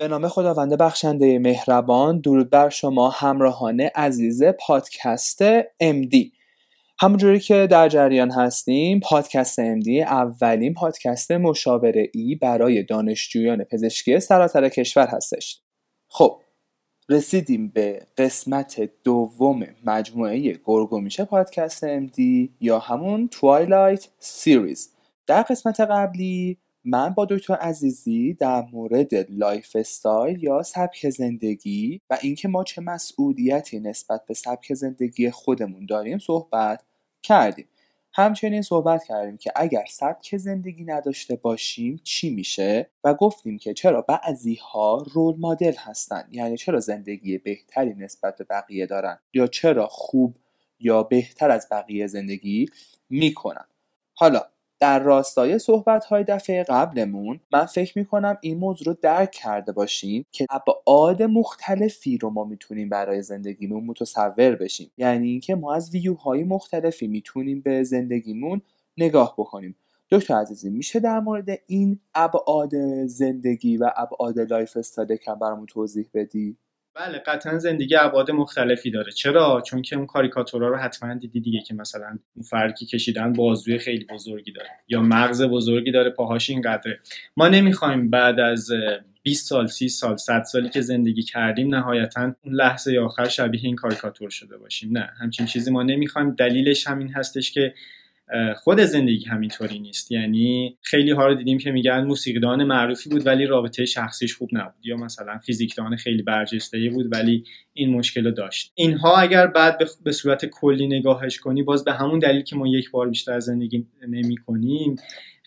به 0.00 0.08
نام 0.08 0.28
خداوند 0.28 0.78
بخشنده 0.78 1.38
مهربان 1.38 2.20
درود 2.20 2.50
بر 2.50 2.68
شما 2.68 3.10
همراهان 3.10 3.80
عزیز 3.80 4.42
پادکست 4.42 5.62
MD 5.62 6.16
همونجوری 7.00 7.40
که 7.40 7.68
در 7.70 7.88
جریان 7.88 8.30
هستیم 8.30 9.00
پادکست 9.00 9.60
MD 9.60 9.88
اولین 9.88 10.74
پادکست 10.74 11.30
مشاوره 11.30 12.10
ای 12.14 12.34
برای 12.34 12.82
دانشجویان 12.82 13.64
پزشکی 13.64 14.20
سراسر 14.20 14.68
کشور 14.68 15.06
هستش. 15.06 15.60
خب 16.08 16.40
رسیدیم 17.08 17.68
به 17.68 18.06
قسمت 18.18 18.90
دوم 19.04 19.66
مجموعه 19.84 20.52
گرگ 20.64 20.87
و 20.87 20.94
میش 20.94 21.24
پادکست 21.24 22.06
MD 22.06 22.20
یا 22.60 22.78
همون 22.78 23.28
Twilight 23.28 24.08
series 24.18 24.90
در 25.26 25.42
قسمت 25.42 25.80
قبلی 25.80 26.58
من 26.84 27.10
با 27.10 27.24
دکتر 27.24 27.54
عزیزی 27.54 28.34
در 28.34 28.64
مورد 28.72 29.14
lifestyle 29.30 30.44
یا 30.44 30.62
سبک 30.62 31.10
زندگی 31.10 32.00
و 32.10 32.18
اینکه 32.22 32.48
ما 32.48 32.64
چه 32.64 32.80
مسئولیتی 32.80 33.80
نسبت 33.80 34.26
به 34.26 34.34
سبک 34.34 34.74
زندگی 34.74 35.30
خودمون 35.30 35.86
داریم 35.86 36.18
صحبت 36.18 36.82
کردیم. 37.22 37.68
همچنین 38.12 38.62
صحبت 38.62 39.04
کردیم 39.04 39.36
که 39.36 39.52
اگر 39.56 39.84
سبک 39.90 40.36
زندگی 40.36 40.84
نداشته 40.84 41.36
باشیم 41.36 42.00
چی 42.04 42.30
میشه؟ 42.30 42.90
و 43.04 43.14
گفتیم 43.14 43.58
که 43.58 43.74
چرا 43.74 44.02
بعضی 44.02 44.54
ها 44.54 45.06
role 45.14 45.34
model 45.38 45.74
هستن؟ 45.78 46.28
یعنی 46.30 46.56
چرا 46.56 46.80
زندگی 46.80 47.38
بهتری 47.38 47.94
نسبت 47.94 48.36
به 48.36 48.44
بقیه 48.44 48.86
دارن؟ 48.86 49.18
یا 49.34 49.46
چرا 49.46 49.86
خوب 49.86 50.36
یا 50.78 51.02
بهتر 51.02 51.50
از 51.50 51.68
بقیه 51.70 52.06
زندگی 52.06 52.66
می‌کنن؟ 53.10 53.64
حالا 54.14 54.42
در 54.80 54.98
راستای 54.98 55.58
صحبت 55.58 56.04
های 56.04 56.24
دفعه 56.24 56.62
قبلمون 56.62 57.40
من 57.52 57.64
فکر 57.64 57.98
می‌کنم 57.98 58.38
این 58.40 58.58
موضوع 58.58 58.86
رو 58.86 58.96
درک 59.02 59.30
کرده 59.30 59.72
باشیم 59.72 60.26
که 60.32 60.46
ابعاد 60.50 61.22
مختلفی 61.22 62.18
رو 62.18 62.30
ما 62.30 62.44
می‌تونیم 62.44 62.88
برای 62.88 63.22
زندگیمون 63.22 63.84
متصور 63.84 64.56
بشیم. 64.56 64.90
یعنی 64.98 65.28
اینکه 65.28 65.54
ما 65.54 65.74
از 65.74 65.90
ویوهای 65.90 66.44
مختلفی 66.44 67.06
می‌تونیم 67.06 67.60
به 67.60 67.82
زندگیمون 67.84 68.62
نگاه 68.96 69.34
بکنیم. 69.38 69.76
دکتر 70.10 70.34
عزیزی 70.34 70.70
میشه 70.70 71.00
در 71.00 71.20
مورد 71.20 71.48
این 71.66 72.00
ابعاد 72.14 72.70
زندگی 73.06 73.76
و 73.76 73.90
ابعاد 73.96 74.38
lifestyle 74.38 74.76
یه 74.76 75.16
کم 75.16 75.34
برامون 75.34 75.66
توضیح 75.66 76.06
بدی؟ 76.14 76.56
بله 77.00 77.18
قطعا 77.18 77.58
زندگی 77.58 77.96
ابعاد 77.96 78.30
مختلفی 78.30 78.90
داره. 78.90 79.12
چرا؟ 79.12 79.62
چون 79.66 79.82
که 79.82 79.96
اون 79.96 80.06
کاریکاتورا 80.06 80.68
رو 80.68 80.76
حتما 80.76 81.14
دیدی 81.14 81.40
دیگه 81.40 81.60
که 81.60 81.74
مثلا 81.74 82.06
اون 82.06 82.44
فرقی 82.44 82.86
کشیدن 82.86 83.32
بازوی 83.32 83.78
خیلی 83.78 84.04
بزرگی 84.04 84.52
داره 84.52 84.68
یا 84.88 85.02
مغز 85.02 85.42
بزرگی 85.42 85.92
داره 85.92 86.10
پاهاش 86.10 86.50
اینقدره. 86.50 87.00
ما 87.36 87.48
نمی‌خوایم 87.48 88.10
بعد 88.10 88.40
از 88.40 88.70
20 89.22 89.48
سال 89.48 89.66
30 89.66 89.88
سال 89.88 90.16
100 90.16 90.42
سالی 90.42 90.68
که 90.68 90.80
زندگی 90.80 91.22
کردیم 91.22 91.74
نهایتا 91.74 92.22
اون 92.22 92.54
لحظه 92.54 92.98
آخر 92.98 93.28
شبیه 93.28 93.60
این 93.64 93.76
کاریکاتور 93.76 94.30
شده 94.30 94.56
باشیم. 94.56 94.98
نه 94.98 95.10
همچین 95.20 95.46
چیزی 95.46 95.70
ما 95.70 95.82
نمی‌خوایم. 95.82 96.30
دلیلش 96.30 96.86
همین 96.86 97.08
هستش 97.08 97.52
که 97.52 97.74
خود 98.56 98.80
زندگی 98.80 99.24
همینطوری 99.24 99.78
نیست. 99.78 100.12
یعنی 100.12 100.78
خیلی 100.82 101.10
ها 101.10 101.26
رو 101.26 101.34
دیدیم 101.34 101.58
که 101.58 101.70
میگن 101.70 102.04
موسیقیدان 102.04 102.64
معروفی 102.64 103.10
بود 103.10 103.26
ولی 103.26 103.46
رابطه 103.46 103.84
شخصیش 103.84 104.36
خوب 104.36 104.48
نبود. 104.52 104.86
یا 104.86 104.96
مثلا 104.96 105.38
فیزیکدان 105.38 105.96
خیلی 105.96 106.22
برجسته 106.22 106.90
بود 106.94 107.06
ولی 107.12 107.44
این 107.72 107.90
مشکل 107.90 108.24
رو 108.24 108.30
داشت. 108.30 108.72
اینها 108.74 109.16
اگر 109.16 109.46
بعد 109.46 109.78
به 110.04 110.12
صورت 110.12 110.46
کلی 110.46 110.86
نگاهش 110.86 111.38
کنی 111.38 111.62
باز 111.62 111.84
به 111.84 111.92
همون 111.92 112.18
دلیل 112.18 112.42
که 112.42 112.56
ما 112.56 112.68
یک 112.68 112.90
بار 112.90 113.08
بیشتر 113.08 113.40
زندگی 113.40 113.86
نمی 114.08 114.36
کنیم 114.36 114.96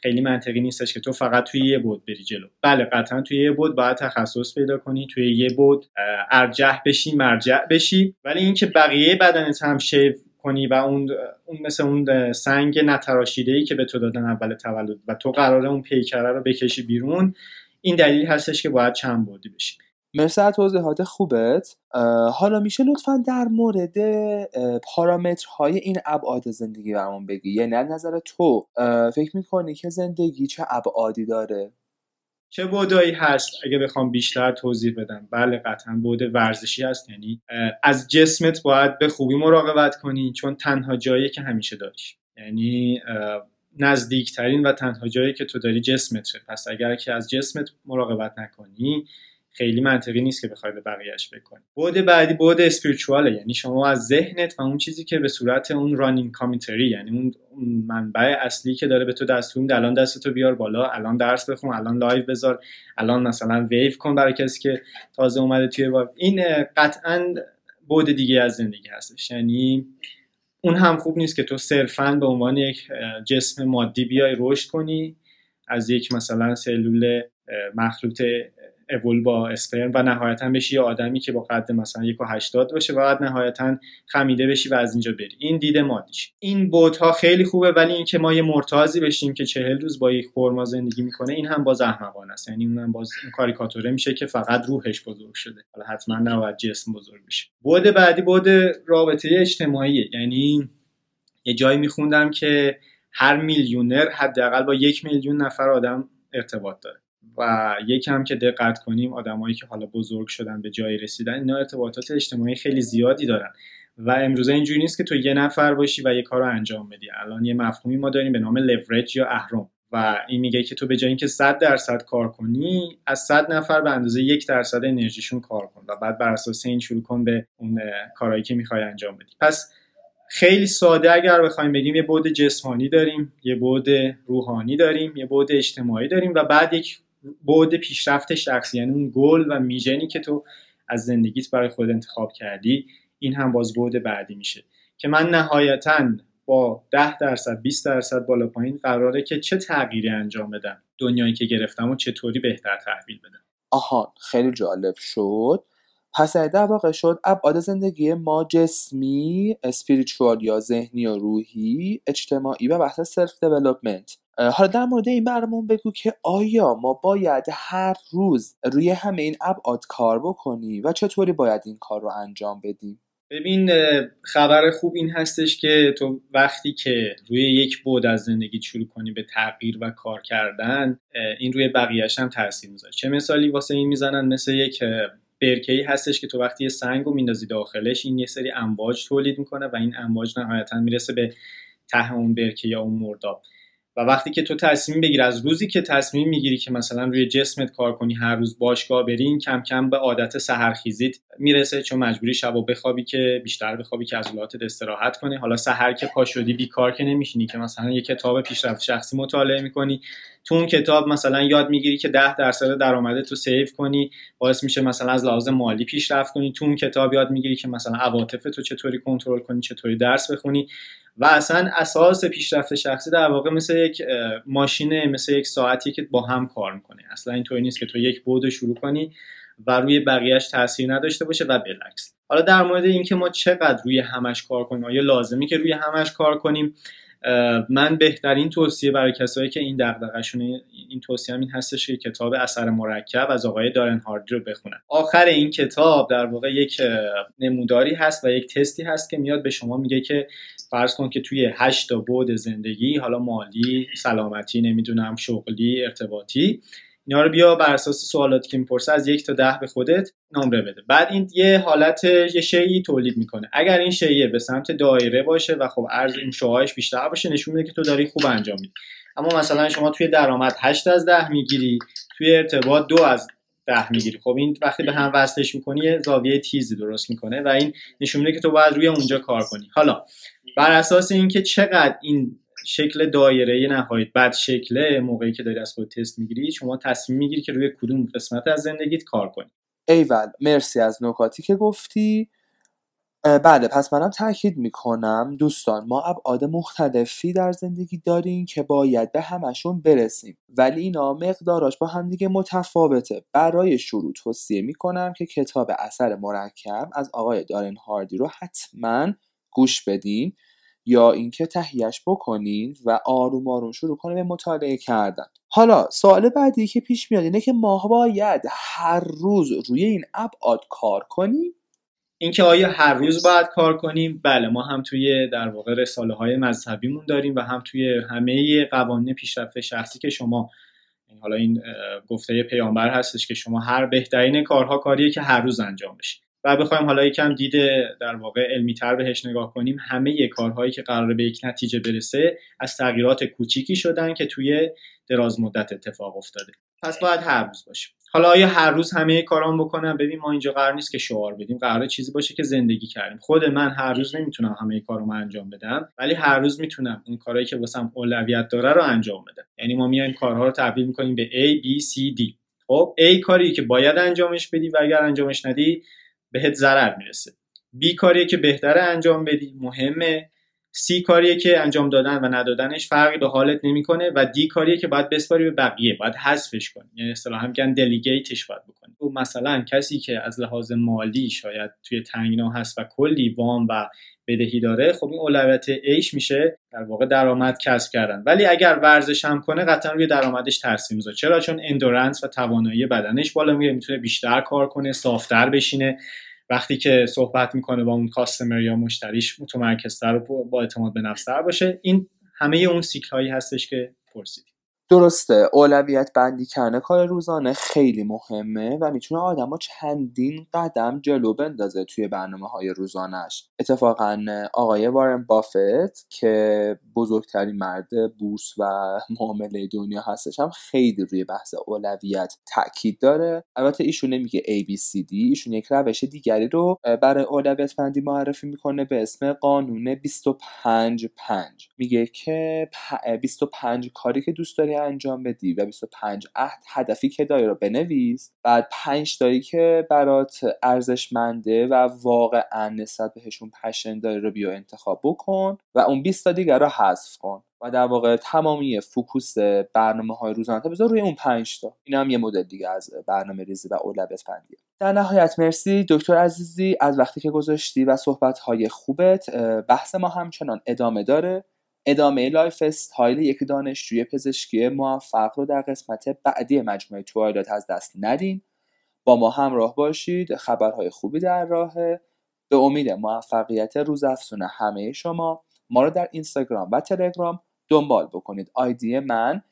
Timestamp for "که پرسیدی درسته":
403.68-405.50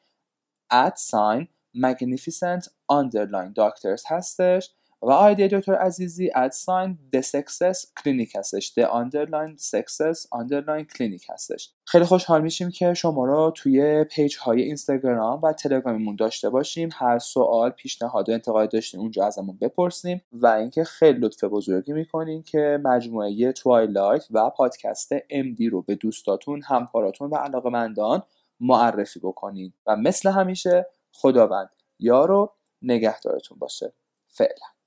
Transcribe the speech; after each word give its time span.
sign 0.72 1.48
magnificent 1.76 2.68
underline 2.92 3.54
doctors 3.54 4.04
هستش. 4.08 4.70
و 5.04 5.12
آیدی 5.12 5.48
دکتر 5.48 5.76
عزیزی 5.76 6.32
at 6.36 6.56
sign 6.56 6.98
the 7.14 7.22
success 7.22 7.86
clinic 8.04 8.36
هستش. 8.36 8.74
the 8.78 8.80
underline 8.80 9.56
success 9.58 10.28
underline 10.32 10.86
clinic 10.86 11.26
هستش. 11.30 11.74
خیلی 11.86 12.06
خوشحال 12.06 12.42
میشیم 12.42 12.70
که 12.70 12.94
شما 12.94 13.26
رو 13.26 13.54
توی 13.56 14.04
page 14.04 14.38
های 14.38 14.62
اینستاگرام 14.62 15.42
و 15.44 15.54
تلگرامیمون 15.54 16.16
داشته 16.16 16.50
باشیم. 16.50 16.90
هر 16.94 17.20
سوال 17.20 17.70
پیشنهاد 17.70 18.30
و 18.30 18.32
انتقاد 18.32 18.72
داشتین 18.72 19.00
اونجا 19.00 19.26
ازمون 19.26 19.58
بپرسین 19.58 20.22
و 20.32 20.48
اینکه 20.48 20.84
خیلی 20.84 21.20
لطف 21.20 21.44
بزرگی 21.44 21.94
می‌کنین 21.94 22.44
که 22.44 22.80
مجموعه 22.84 23.52
توایلایت 23.52 24.26
و 24.32 24.50
پادکست 24.50 25.18
MD 25.18 25.70
رو 25.72 25.82
به 25.82 25.96
دوستاتون 25.96 26.62
همکاراتون 26.62 27.30
و 27.30 27.36
علاقمندان 27.36 28.24
معرفی 28.60 29.20
بکنین. 29.20 29.74
و 29.88 29.96
مثل 29.96 30.30
همیشه 30.30 30.86
خداوند 31.12 31.70
یارو 32.00 32.54
نگهدارتون 32.82 33.60
باشه. 33.60 33.94
فعلا. 34.28 34.81